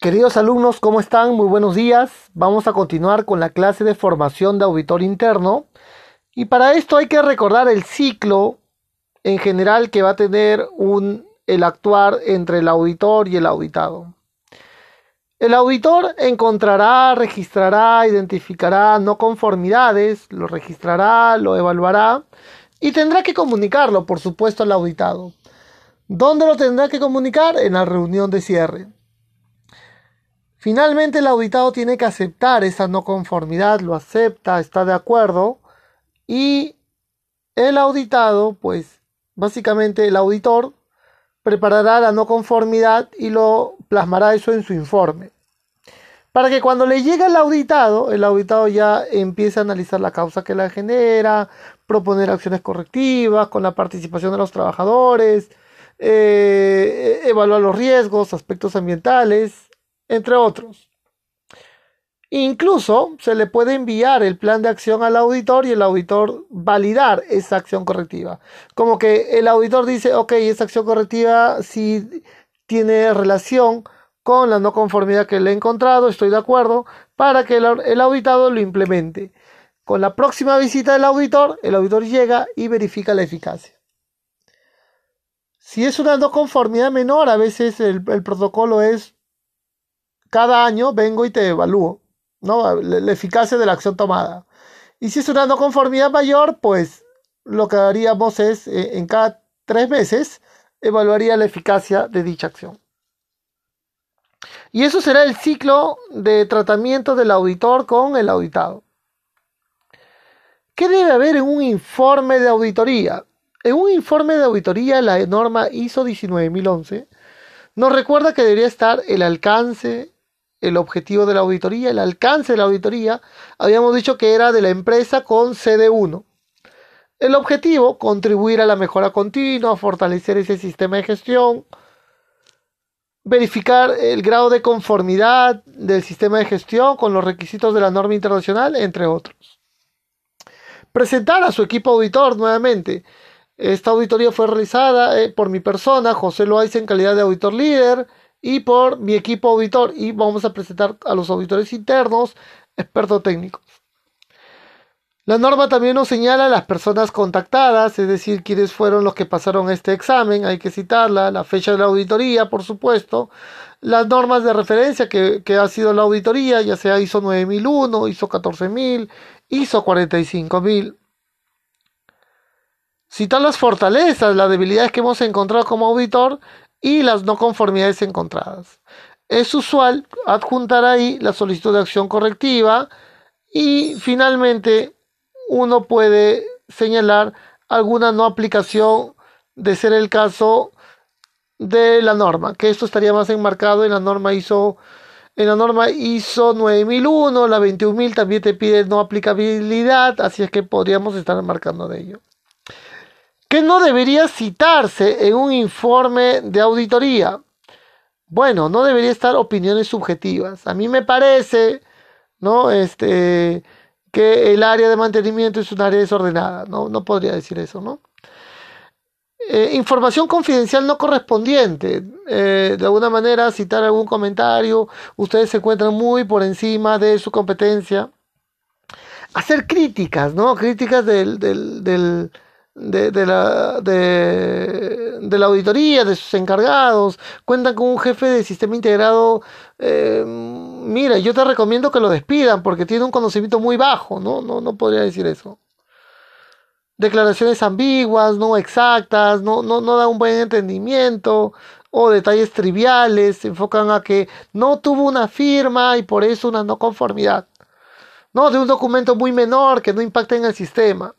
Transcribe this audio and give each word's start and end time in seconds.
Queridos 0.00 0.36
alumnos, 0.36 0.78
¿cómo 0.78 1.00
están? 1.00 1.34
Muy 1.34 1.48
buenos 1.48 1.74
días. 1.74 2.12
Vamos 2.32 2.68
a 2.68 2.72
continuar 2.72 3.24
con 3.24 3.40
la 3.40 3.50
clase 3.50 3.82
de 3.82 3.96
formación 3.96 4.56
de 4.56 4.64
auditor 4.64 5.02
interno. 5.02 5.66
Y 6.36 6.44
para 6.44 6.74
esto 6.74 6.96
hay 6.96 7.08
que 7.08 7.20
recordar 7.20 7.66
el 7.66 7.82
ciclo 7.82 8.58
en 9.24 9.38
general 9.38 9.90
que 9.90 10.02
va 10.02 10.10
a 10.10 10.16
tener 10.16 10.64
un, 10.76 11.26
el 11.48 11.64
actuar 11.64 12.18
entre 12.24 12.60
el 12.60 12.68
auditor 12.68 13.26
y 13.26 13.38
el 13.38 13.46
auditado. 13.46 14.14
El 15.40 15.52
auditor 15.52 16.14
encontrará, 16.16 17.16
registrará, 17.16 18.06
identificará 18.06 19.00
no 19.00 19.18
conformidades, 19.18 20.28
lo 20.30 20.46
registrará, 20.46 21.36
lo 21.38 21.56
evaluará 21.56 22.22
y 22.78 22.92
tendrá 22.92 23.24
que 23.24 23.34
comunicarlo, 23.34 24.06
por 24.06 24.20
supuesto, 24.20 24.62
al 24.62 24.70
auditado. 24.70 25.32
¿Dónde 26.06 26.46
lo 26.46 26.56
tendrá 26.56 26.88
que 26.88 27.00
comunicar? 27.00 27.56
En 27.58 27.72
la 27.72 27.84
reunión 27.84 28.30
de 28.30 28.40
cierre. 28.40 28.86
Finalmente 30.58 31.20
el 31.20 31.28
auditado 31.28 31.70
tiene 31.70 31.96
que 31.96 32.04
aceptar 32.04 32.64
esa 32.64 32.88
no 32.88 33.04
conformidad, 33.04 33.80
lo 33.80 33.94
acepta, 33.94 34.58
está 34.58 34.84
de 34.84 34.92
acuerdo 34.92 35.58
y 36.26 36.74
el 37.54 37.78
auditado, 37.78 38.54
pues 38.54 39.00
básicamente 39.36 40.06
el 40.06 40.16
auditor 40.16 40.72
preparará 41.44 42.00
la 42.00 42.12
no 42.12 42.26
conformidad 42.26 43.08
y 43.16 43.30
lo 43.30 43.76
plasmará 43.88 44.34
eso 44.34 44.52
en 44.52 44.64
su 44.64 44.74
informe. 44.74 45.30
Para 46.32 46.50
que 46.50 46.60
cuando 46.60 46.86
le 46.86 47.02
llegue 47.04 47.26
el 47.26 47.36
auditado, 47.36 48.12
el 48.12 48.24
auditado 48.24 48.66
ya 48.68 49.04
empiece 49.10 49.60
a 49.60 49.62
analizar 49.62 50.00
la 50.00 50.10
causa 50.10 50.42
que 50.42 50.56
la 50.56 50.70
genera, 50.70 51.48
proponer 51.86 52.30
acciones 52.30 52.60
correctivas 52.60 53.48
con 53.48 53.62
la 53.62 53.76
participación 53.76 54.32
de 54.32 54.38
los 54.38 54.50
trabajadores, 54.50 55.50
eh, 55.98 57.22
evaluar 57.24 57.60
los 57.60 57.76
riesgos, 57.76 58.34
aspectos 58.34 58.76
ambientales, 58.76 59.67
entre 60.08 60.34
otros. 60.34 60.88
Incluso 62.30 63.16
se 63.20 63.34
le 63.34 63.46
puede 63.46 63.74
enviar 63.74 64.22
el 64.22 64.36
plan 64.36 64.60
de 64.60 64.68
acción 64.68 65.02
al 65.02 65.16
auditor 65.16 65.64
y 65.64 65.72
el 65.72 65.80
auditor 65.80 66.44
validar 66.50 67.22
esa 67.30 67.56
acción 67.56 67.86
correctiva. 67.86 68.40
Como 68.74 68.98
que 68.98 69.38
el 69.38 69.48
auditor 69.48 69.86
dice, 69.86 70.14
ok, 70.14 70.32
esa 70.32 70.64
acción 70.64 70.84
correctiva 70.84 71.62
sí 71.62 72.22
tiene 72.66 73.14
relación 73.14 73.84
con 74.22 74.50
la 74.50 74.58
no 74.58 74.74
conformidad 74.74 75.26
que 75.26 75.40
le 75.40 75.50
he 75.50 75.54
encontrado, 75.54 76.08
estoy 76.08 76.28
de 76.28 76.36
acuerdo, 76.36 76.84
para 77.16 77.44
que 77.44 77.56
el, 77.56 78.00
auditado 78.00 78.50
lo 78.50 78.60
implemente. 78.60 79.32
Con 79.84 80.02
la 80.02 80.14
próxima 80.14 80.58
visita 80.58 80.92
del 80.92 81.04
auditor, 81.04 81.58
el 81.62 81.74
auditor 81.74 82.04
llega 82.04 82.46
y 82.56 82.68
verifica 82.68 83.14
la 83.14 83.22
eficacia. 83.22 83.72
Si 85.58 85.84
es 85.84 85.98
una 85.98 86.18
no 86.18 86.30
conformidad 86.30 86.90
menor, 86.90 87.30
a 87.30 87.38
veces 87.38 87.80
el 87.80 88.02
protocolo 88.22 88.82
es 88.82 89.17
cada 90.30 90.64
año 90.64 90.92
vengo 90.92 91.24
y 91.24 91.30
te 91.30 91.48
evalúo, 91.48 92.00
¿no? 92.40 92.76
La, 92.76 93.12
eficacia 93.12 93.58
de 93.58 93.66
la 93.66 93.72
acción 93.72 93.96
tomada. 93.96 94.46
Y 95.00 95.10
si 95.10 95.20
es 95.20 95.28
una 95.28 95.46
no 95.46 95.56
conformidad 95.56 96.10
mayor, 96.10 96.58
pues 96.60 97.04
lo 97.44 97.68
que 97.68 97.76
haríamos 97.76 98.40
es, 98.40 98.66
eh, 98.68 98.98
en 98.98 99.06
cada 99.06 99.42
tres 99.64 99.88
meses, 99.88 100.40
evaluaría 100.80 101.36
la 101.36 101.44
eficacia 101.44 102.08
de 102.08 102.22
dicha 102.22 102.48
acción. 102.48 102.78
Y 104.70 104.84
eso 104.84 105.00
será 105.00 105.24
el 105.24 105.36
ciclo 105.36 105.96
de 106.10 106.46
tratamiento 106.46 107.14
del 107.14 107.30
auditor 107.30 107.86
con 107.86 108.16
el 108.16 108.28
auditado. 108.28 108.84
¿Qué 110.74 110.88
debe 110.88 111.10
haber 111.10 111.36
en 111.36 111.42
un 111.42 111.62
informe 111.62 112.38
de 112.38 112.48
auditoría? 112.48 113.24
En 113.64 113.74
un 113.74 113.90
informe 113.90 114.36
de 114.36 114.44
auditoría, 114.44 115.02
la 115.02 115.26
norma 115.26 115.68
ISO 115.70 116.04
19011 116.04 117.08
nos 117.78 117.92
recuerda 117.92 118.34
que 118.34 118.42
debería 118.42 118.66
estar 118.66 119.02
el 119.06 119.22
alcance, 119.22 120.10
el 120.60 120.76
objetivo 120.76 121.26
de 121.26 121.34
la 121.34 121.40
auditoría, 121.40 121.90
el 121.90 121.98
alcance 121.98 122.52
de 122.52 122.58
la 122.58 122.64
auditoría, 122.64 123.20
habíamos 123.58 123.94
dicho 123.94 124.18
que 124.18 124.34
era 124.34 124.52
de 124.52 124.62
la 124.62 124.70
empresa 124.70 125.22
con 125.22 125.54
CD1. 125.54 126.24
El 127.18 127.34
objetivo, 127.34 127.98
contribuir 127.98 128.60
a 128.60 128.66
la 128.66 128.76
mejora 128.76 129.10
continua, 129.10 129.76
fortalecer 129.76 130.36
ese 130.38 130.56
sistema 130.56 130.96
de 130.96 131.02
gestión, 131.02 131.66
verificar 133.24 133.90
el 133.98 134.22
grado 134.22 134.50
de 134.50 134.62
conformidad 134.62 135.62
del 135.64 136.02
sistema 136.02 136.38
de 136.38 136.44
gestión 136.44 136.96
con 136.96 137.12
los 137.12 137.24
requisitos 137.24 137.74
de 137.74 137.80
la 137.80 137.90
norma 137.90 138.14
internacional, 138.14 138.76
entre 138.76 139.06
otros. 139.06 139.60
Presentar 140.92 141.42
a 141.42 141.52
su 141.52 141.62
equipo 141.62 141.90
auditor 141.90 142.36
nuevamente. 142.36 143.04
Esta 143.56 143.90
auditoría 143.90 144.32
fue 144.32 144.46
realizada 144.46 145.20
eh, 145.20 145.30
por 145.30 145.50
mi 145.50 145.60
persona, 145.60 146.14
José 146.14 146.46
Loaiza, 146.46 146.78
en 146.78 146.86
calidad 146.86 147.14
de 147.16 147.22
auditor 147.22 147.52
líder 147.52 148.06
y 148.40 148.60
por 148.60 148.98
mi 148.98 149.14
equipo 149.14 149.48
auditor 149.50 149.92
y 149.96 150.12
vamos 150.12 150.44
a 150.44 150.52
presentar 150.52 150.96
a 151.04 151.14
los 151.14 151.30
auditores 151.30 151.72
internos, 151.72 152.36
expertos 152.76 153.22
técnicos. 153.22 153.62
La 155.28 155.36
norma 155.36 155.68
también 155.68 155.94
nos 155.94 156.08
señala 156.08 156.48
las 156.48 156.64
personas 156.64 157.12
contactadas, 157.12 157.98
es 157.98 158.08
decir, 158.08 158.42
quiénes 158.42 158.72
fueron 158.72 159.04
los 159.04 159.14
que 159.14 159.26
pasaron 159.26 159.70
este 159.70 159.92
examen, 159.92 160.46
hay 160.46 160.58
que 160.58 160.70
citarla, 160.70 161.30
la 161.30 161.44
fecha 161.44 161.72
de 161.72 161.76
la 161.78 161.84
auditoría, 161.84 162.48
por 162.48 162.62
supuesto, 162.62 163.28
las 163.82 164.06
normas 164.06 164.42
de 164.42 164.54
referencia 164.54 165.06
que, 165.10 165.42
que 165.44 165.56
ha 165.56 165.68
sido 165.68 165.92
la 165.92 166.00
auditoría, 166.02 166.62
ya 166.62 166.76
sea 166.78 166.98
ISO 166.98 167.20
9001, 167.20 168.08
ISO 168.08 168.26
14000, 168.26 169.10
ISO 169.48 169.84
45000. 169.84 170.98
Citar 173.10 173.42
las 173.42 173.58
fortalezas, 173.58 174.34
las 174.34 174.48
debilidades 174.48 174.92
que 174.92 175.00
hemos 175.00 175.20
encontrado 175.20 175.66
como 175.66 175.88
auditor 175.88 176.40
y 176.80 177.02
las 177.02 177.24
no 177.24 177.36
conformidades 177.36 178.02
encontradas. 178.02 178.80
Es 179.28 179.54
usual 179.54 180.06
adjuntar 180.26 180.84
ahí 180.84 181.18
la 181.20 181.32
solicitud 181.32 181.72
de 181.74 181.80
acción 181.80 182.08
correctiva 182.08 182.88
y 183.52 183.96
finalmente 184.00 184.96
uno 185.48 185.84
puede 185.84 186.44
señalar 186.68 187.34
alguna 187.68 188.12
no 188.12 188.24
aplicación 188.24 189.14
de 189.54 189.76
ser 189.76 189.92
el 189.92 190.08
caso 190.08 190.72
de 191.58 192.02
la 192.02 192.14
norma, 192.14 192.54
que 192.54 192.70
esto 192.70 192.86
estaría 192.86 193.12
más 193.12 193.28
enmarcado 193.30 193.84
en 193.84 193.90
la 193.90 194.00
norma 194.00 194.32
ISO 194.32 194.76
en 195.36 195.46
la 195.46 195.56
norma 195.56 195.88
ISO 195.90 196.52
9001, 196.52 197.46
la 197.46 197.60
21000 197.60 198.14
también 198.14 198.42
te 198.42 198.54
pide 198.54 198.84
no 198.84 198.98
aplicabilidad, 198.98 200.20
así 200.20 200.42
es 200.42 200.50
que 200.50 200.64
podríamos 200.64 201.14
estar 201.14 201.40
marcando 201.42 201.86
de 201.86 202.00
ello 202.00 202.20
que 203.48 203.62
no 203.62 203.80
debería 203.80 204.28
citarse 204.28 205.26
en 205.26 205.34
un 205.34 205.52
informe 205.52 206.42
de 206.42 206.60
auditoría. 206.60 207.42
Bueno, 208.26 208.68
no 208.68 208.84
debería 208.84 209.10
estar 209.10 209.36
opiniones 209.36 209.88
subjetivas. 209.88 210.66
A 210.66 210.74
mí 210.74 210.86
me 210.88 211.02
parece, 211.02 211.80
¿no? 212.40 212.70
Este, 212.70 213.62
que 214.12 214.52
el 214.54 214.62
área 214.62 214.88
de 214.90 214.96
mantenimiento 214.96 215.60
es 215.60 215.72
un 215.72 215.80
área 215.80 215.98
desordenada. 215.98 216.66
No, 216.66 216.88
no 216.90 217.04
podría 217.04 217.32
decir 217.32 217.58
eso, 217.58 217.80
¿no? 217.80 218.00
Eh, 219.48 219.70
información 219.74 220.26
confidencial 220.28 220.86
no 220.86 220.98
correspondiente. 220.98 222.02
Eh, 222.26 222.76
de 222.78 222.84
alguna 222.84 223.08
manera, 223.08 223.50
citar 223.50 223.82
algún 223.82 224.06
comentario. 224.06 224.88
Ustedes 225.16 225.50
se 225.50 225.56
encuentran 225.58 225.94
muy 225.94 226.24
por 226.24 226.42
encima 226.42 226.98
de 226.98 227.18
su 227.18 227.30
competencia. 227.30 228.10
Hacer 229.32 229.66
críticas, 229.66 230.34
¿no? 230.34 230.54
Críticas 230.54 231.06
del, 231.06 231.38
del 231.38 232.30
de, 232.78 233.26
la, 233.26 233.80
de, 233.80 235.38
la 235.38 235.46
auditoría, 235.46 236.04
de 236.04 236.16
sus 236.16 236.34
encargados, 236.34 237.18
cuentan 237.44 237.74
con 237.74 237.88
un 237.88 237.98
jefe 237.98 238.26
de 238.26 238.44
sistema 238.44 238.76
integrado, 238.76 239.42
eh, 239.78 240.24
mira, 240.26 241.18
yo 241.18 241.34
te 241.34 241.44
recomiendo 241.44 241.90
que 241.90 242.00
lo 242.00 242.08
despidan 242.08 242.62
porque 242.62 242.86
tiene 242.86 243.04
un 243.04 243.10
conocimiento 243.10 243.58
muy 243.60 243.76
bajo, 243.76 244.20
¿no? 244.20 244.40
No, 244.42 244.60
no 244.60 244.76
podría 244.76 245.00
decir 245.00 245.26
eso. 245.26 245.58
Declaraciones 246.96 247.62
ambiguas, 247.62 248.36
no 248.36 248.56
exactas, 248.56 249.42
no, 249.42 249.62
no, 249.62 249.80
no 249.80 249.96
da 249.96 250.08
un 250.08 250.18
buen 250.18 250.34
entendimiento, 250.34 251.52
o 251.90 252.10
detalles 252.10 252.52
triviales, 252.52 253.38
se 253.38 253.48
enfocan 253.48 253.90
a 253.90 254.02
que 254.02 254.28
no 254.52 254.78
tuvo 254.80 255.04
una 255.04 255.28
firma 255.28 255.96
y 255.96 256.02
por 256.02 256.24
eso 256.24 256.48
una 256.48 256.64
no 256.64 256.78
conformidad. 256.78 257.46
No, 258.32 258.50
de 258.50 258.58
un 258.58 258.66
documento 258.68 259.14
muy 259.14 259.32
menor 259.32 259.82
que 259.82 259.92
no 259.92 260.02
impacta 260.02 260.36
en 260.36 260.44
el 260.44 260.54
sistema 260.54 261.14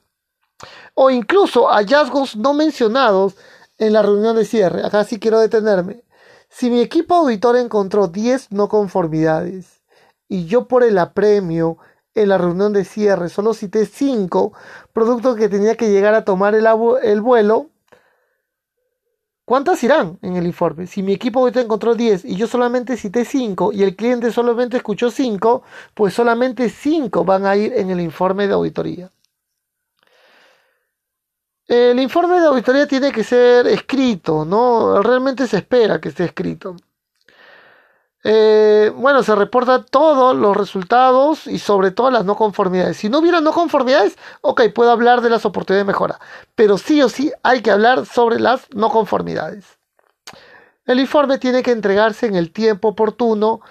o 1.01 1.09
incluso 1.09 1.69
hallazgos 1.69 2.35
no 2.35 2.53
mencionados 2.53 3.37
en 3.77 3.93
la 3.93 4.01
reunión 4.01 4.35
de 4.35 4.43
cierre. 4.43 4.85
Acá 4.85 5.05
sí 5.05 5.17
quiero 5.17 5.39
detenerme. 5.39 6.03
Si 6.49 6.69
mi 6.69 6.81
equipo 6.81 7.15
auditor 7.15 7.55
encontró 7.55 8.09
10 8.09 8.51
no 8.51 8.67
conformidades 8.67 9.81
y 10.27 10.45
yo 10.45 10.67
por 10.67 10.83
el 10.83 10.97
apremio 10.97 11.77
en 12.15 12.27
la 12.27 12.37
reunión 12.37 12.73
de 12.73 12.83
cierre 12.83 13.29
solo 13.29 13.53
cité 13.53 13.85
5 13.85 14.51
productos 14.91 15.37
que 15.37 15.47
tenía 15.47 15.75
que 15.75 15.89
llegar 15.89 16.15
a 16.15 16.25
tomar 16.25 16.53
el, 16.53 16.67
el 17.01 17.21
vuelo, 17.21 17.67
¿cuántas 19.45 19.81
irán 19.85 20.19
en 20.21 20.35
el 20.35 20.45
informe? 20.45 20.85
Si 20.85 21.01
mi 21.01 21.13
equipo 21.13 21.39
auditor 21.39 21.63
encontró 21.63 21.95
10 21.95 22.25
y 22.25 22.35
yo 22.35 22.45
solamente 22.45 22.97
cité 22.97 23.23
5 23.23 23.71
y 23.71 23.83
el 23.83 23.95
cliente 23.95 24.33
solamente 24.33 24.75
escuchó 24.75 25.11
5, 25.11 25.63
pues 25.93 26.13
solamente 26.13 26.67
5 26.67 27.23
van 27.23 27.45
a 27.45 27.55
ir 27.55 27.71
en 27.71 27.89
el 27.89 28.01
informe 28.01 28.47
de 28.47 28.53
auditoría. 28.53 29.13
El 31.69 32.01
informe 32.01 32.41
de 32.41 32.47
auditoría 32.47 32.85
tiene 32.85 33.13
que 33.13 33.23
ser 33.23 33.65
escrito, 33.67 34.43
¿no? 34.43 35.01
Realmente 35.01 35.47
se 35.47 35.55
espera 35.59 36.01
que 36.01 36.09
esté 36.09 36.25
escrito. 36.25 36.75
eh, 38.23 38.91
bueno, 38.95 39.23
se 39.23 39.33
reporta 39.35 39.85
todos 39.85 40.35
los 40.35 40.55
resultados 40.57 41.47
y 41.47 41.59
sobre 41.59 41.91
todo 41.91 42.11
las 42.11 42.25
no 42.25 42.35
conformidades. 42.35 42.97
Si 42.97 43.09
no 43.09 43.19
hubiera 43.19 43.39
no 43.41 43.53
conformidades, 43.53 44.17
ok, 44.41 44.63
puedo 44.75 44.91
hablar 44.91 45.21
de 45.21 45.29
las 45.29 45.45
oportunidades 45.45 45.85
de 45.85 45.91
mejora, 45.91 46.19
pero 46.55 46.77
sí 46.77 47.01
o 47.01 47.09
sí 47.09 47.31
hay 47.43 47.61
que 47.61 47.71
hablar 47.71 48.05
sobre 48.05 48.39
las 48.39 48.67
no 48.75 48.89
conformidades. 48.89 49.79
El 50.85 50.99
informe 50.99 51.37
tiene 51.37 51.63
que 51.63 51.71
entregarse 51.71 52.25
en 52.25 52.35
el 52.35 52.51
tiempo 52.51 52.89
oportuno 52.89 53.61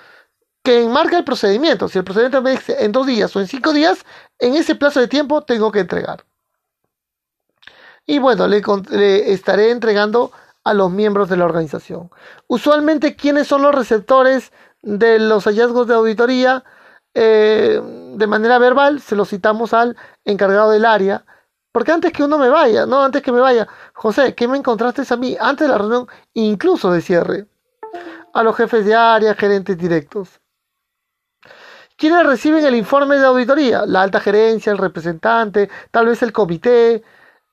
que 0.65 0.83
enmarca 0.85 1.19
el 1.19 1.25
procedimiento. 1.25 1.89
Si 1.89 1.99
el 1.99 2.05
procedimiento 2.05 2.43
me 2.43 2.53
dice 2.53 2.85
en 2.85 2.93
dos 2.93 3.07
días 3.07 3.35
o 3.37 3.41
en 3.41 3.49
cinco 3.49 3.73
días, 3.73 4.05
en 4.39 4.55
ese 4.57 4.75
plazo 4.77 5.01
de 5.01 5.09
tiempo 5.09 5.43
tengo 5.43 5.73
que 5.73 5.81
entregar. 5.81 6.25
Y 8.11 8.21
bueno, 8.21 8.49
le, 8.49 9.33
estaré 9.35 9.71
entregando 9.71 10.33
a 10.65 10.73
los 10.73 10.91
miembros 10.91 11.29
de 11.29 11.37
la 11.37 11.45
organización. 11.45 12.11
Usualmente, 12.47 13.15
¿quiénes 13.17 13.47
son 13.47 13.61
los 13.61 13.75
receptores 13.75 14.51
de 14.81 15.19
los 15.19 15.45
hallazgos 15.45 15.87
de 15.87 15.95
auditoría? 15.95 16.65
Eh, 17.13 17.79
de 18.15 18.27
manera 18.27 18.59
verbal, 18.59 19.03
se 19.03 19.15
lo 19.15 19.27
citamos 19.27 19.75
al 19.75 19.95
encargado 20.25 20.71
del 20.71 20.87
área. 20.87 21.27
Porque 21.71 21.93
antes 21.93 22.11
que 22.15 22.23
uno 22.23 22.39
me 22.39 22.49
vaya, 22.49 22.87
no 22.87 23.05
antes 23.05 23.21
que 23.21 23.31
me 23.31 23.41
vaya, 23.41 23.69
José, 23.93 24.35
¿qué 24.35 24.49
me 24.49 24.57
encontraste 24.57 25.03
a 25.07 25.17
mí 25.19 25.37
antes 25.39 25.67
de 25.67 25.73
la 25.73 25.79
reunión, 25.79 26.09
incluso 26.33 26.91
de 26.91 27.03
cierre? 27.03 27.47
A 28.33 28.43
los 28.43 28.57
jefes 28.57 28.87
de 28.87 28.95
área, 28.95 29.35
gerentes 29.35 29.77
directos. 29.77 30.41
¿Quiénes 31.99 32.25
reciben 32.25 32.65
el 32.65 32.75
informe 32.75 33.19
de 33.19 33.27
auditoría? 33.27 33.85
La 33.85 34.01
alta 34.01 34.19
gerencia, 34.19 34.73
el 34.73 34.79
representante, 34.79 35.69
tal 35.91 36.07
vez 36.07 36.23
el 36.23 36.33
comité, 36.33 37.05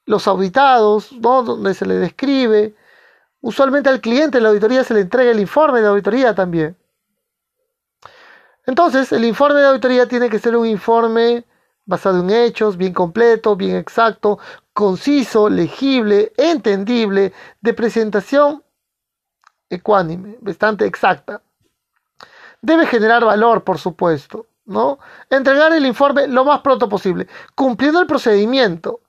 los 0.05 0.27
auditados, 0.27 1.11
¿no? 1.13 1.43
donde 1.43 1.73
se 1.73 1.85
le 1.85 1.95
describe. 1.95 2.75
Usualmente 3.41 3.89
al 3.89 4.01
cliente 4.01 4.37
en 4.37 4.43
la 4.43 4.49
auditoría 4.49 4.83
se 4.83 4.93
le 4.93 5.01
entrega 5.01 5.31
el 5.31 5.39
informe 5.39 5.81
de 5.81 5.87
auditoría 5.87 6.33
también. 6.33 6.77
Entonces, 8.65 9.11
el 9.11 9.25
informe 9.25 9.59
de 9.59 9.67
auditoría 9.67 10.07
tiene 10.07 10.29
que 10.29 10.39
ser 10.39 10.55
un 10.55 10.65
informe 10.65 11.45
basado 11.85 12.19
en 12.21 12.31
hechos, 12.31 12.77
bien 12.77 12.93
completo, 12.93 13.55
bien 13.55 13.75
exacto, 13.75 14.39
conciso, 14.73 15.49
legible, 15.49 16.33
entendible, 16.35 17.31
de 17.61 17.73
presentación 17.73 18.63
ecuánime, 19.69 20.37
bastante 20.41 20.85
exacta. 20.85 21.41
Debe 22.61 22.87
generar 22.87 23.23
valor, 23.23 23.63
por 23.63 23.77
supuesto, 23.77 24.47
¿no? 24.65 24.97
Entregar 25.29 25.71
el 25.73 25.85
informe 25.85 26.27
lo 26.27 26.43
más 26.43 26.61
pronto 26.61 26.89
posible, 26.89 27.27
cumpliendo 27.53 27.99
el 27.99 28.07
procedimiento. 28.07 29.01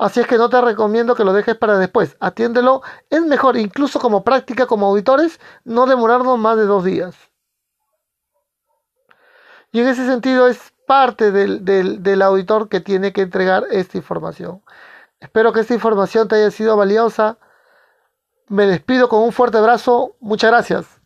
Así 0.00 0.18
es 0.20 0.26
que 0.26 0.38
no 0.38 0.48
te 0.48 0.58
recomiendo 0.62 1.14
que 1.14 1.24
lo 1.24 1.34
dejes 1.34 1.56
para 1.56 1.76
después. 1.76 2.16
Atiéndelo. 2.20 2.80
Es 3.10 3.20
mejor, 3.20 3.58
incluso 3.58 4.00
como 4.00 4.24
práctica, 4.24 4.66
como 4.66 4.86
auditores, 4.86 5.38
no 5.64 5.84
demorarnos 5.84 6.38
más 6.38 6.56
de 6.56 6.64
dos 6.64 6.84
días. 6.84 7.14
Y 9.72 9.80
en 9.80 9.88
ese 9.88 10.06
sentido 10.06 10.48
es 10.48 10.72
parte 10.86 11.30
del, 11.30 11.66
del, 11.66 12.02
del 12.02 12.22
auditor 12.22 12.70
que 12.70 12.80
tiene 12.80 13.12
que 13.12 13.20
entregar 13.20 13.66
esta 13.70 13.98
información. 13.98 14.62
Espero 15.20 15.52
que 15.52 15.60
esta 15.60 15.74
información 15.74 16.28
te 16.28 16.36
haya 16.36 16.50
sido 16.50 16.78
valiosa. 16.78 17.36
Me 18.48 18.66
despido 18.66 19.10
con 19.10 19.20
un 19.22 19.32
fuerte 19.32 19.58
abrazo. 19.58 20.16
Muchas 20.18 20.50
gracias. 20.50 20.99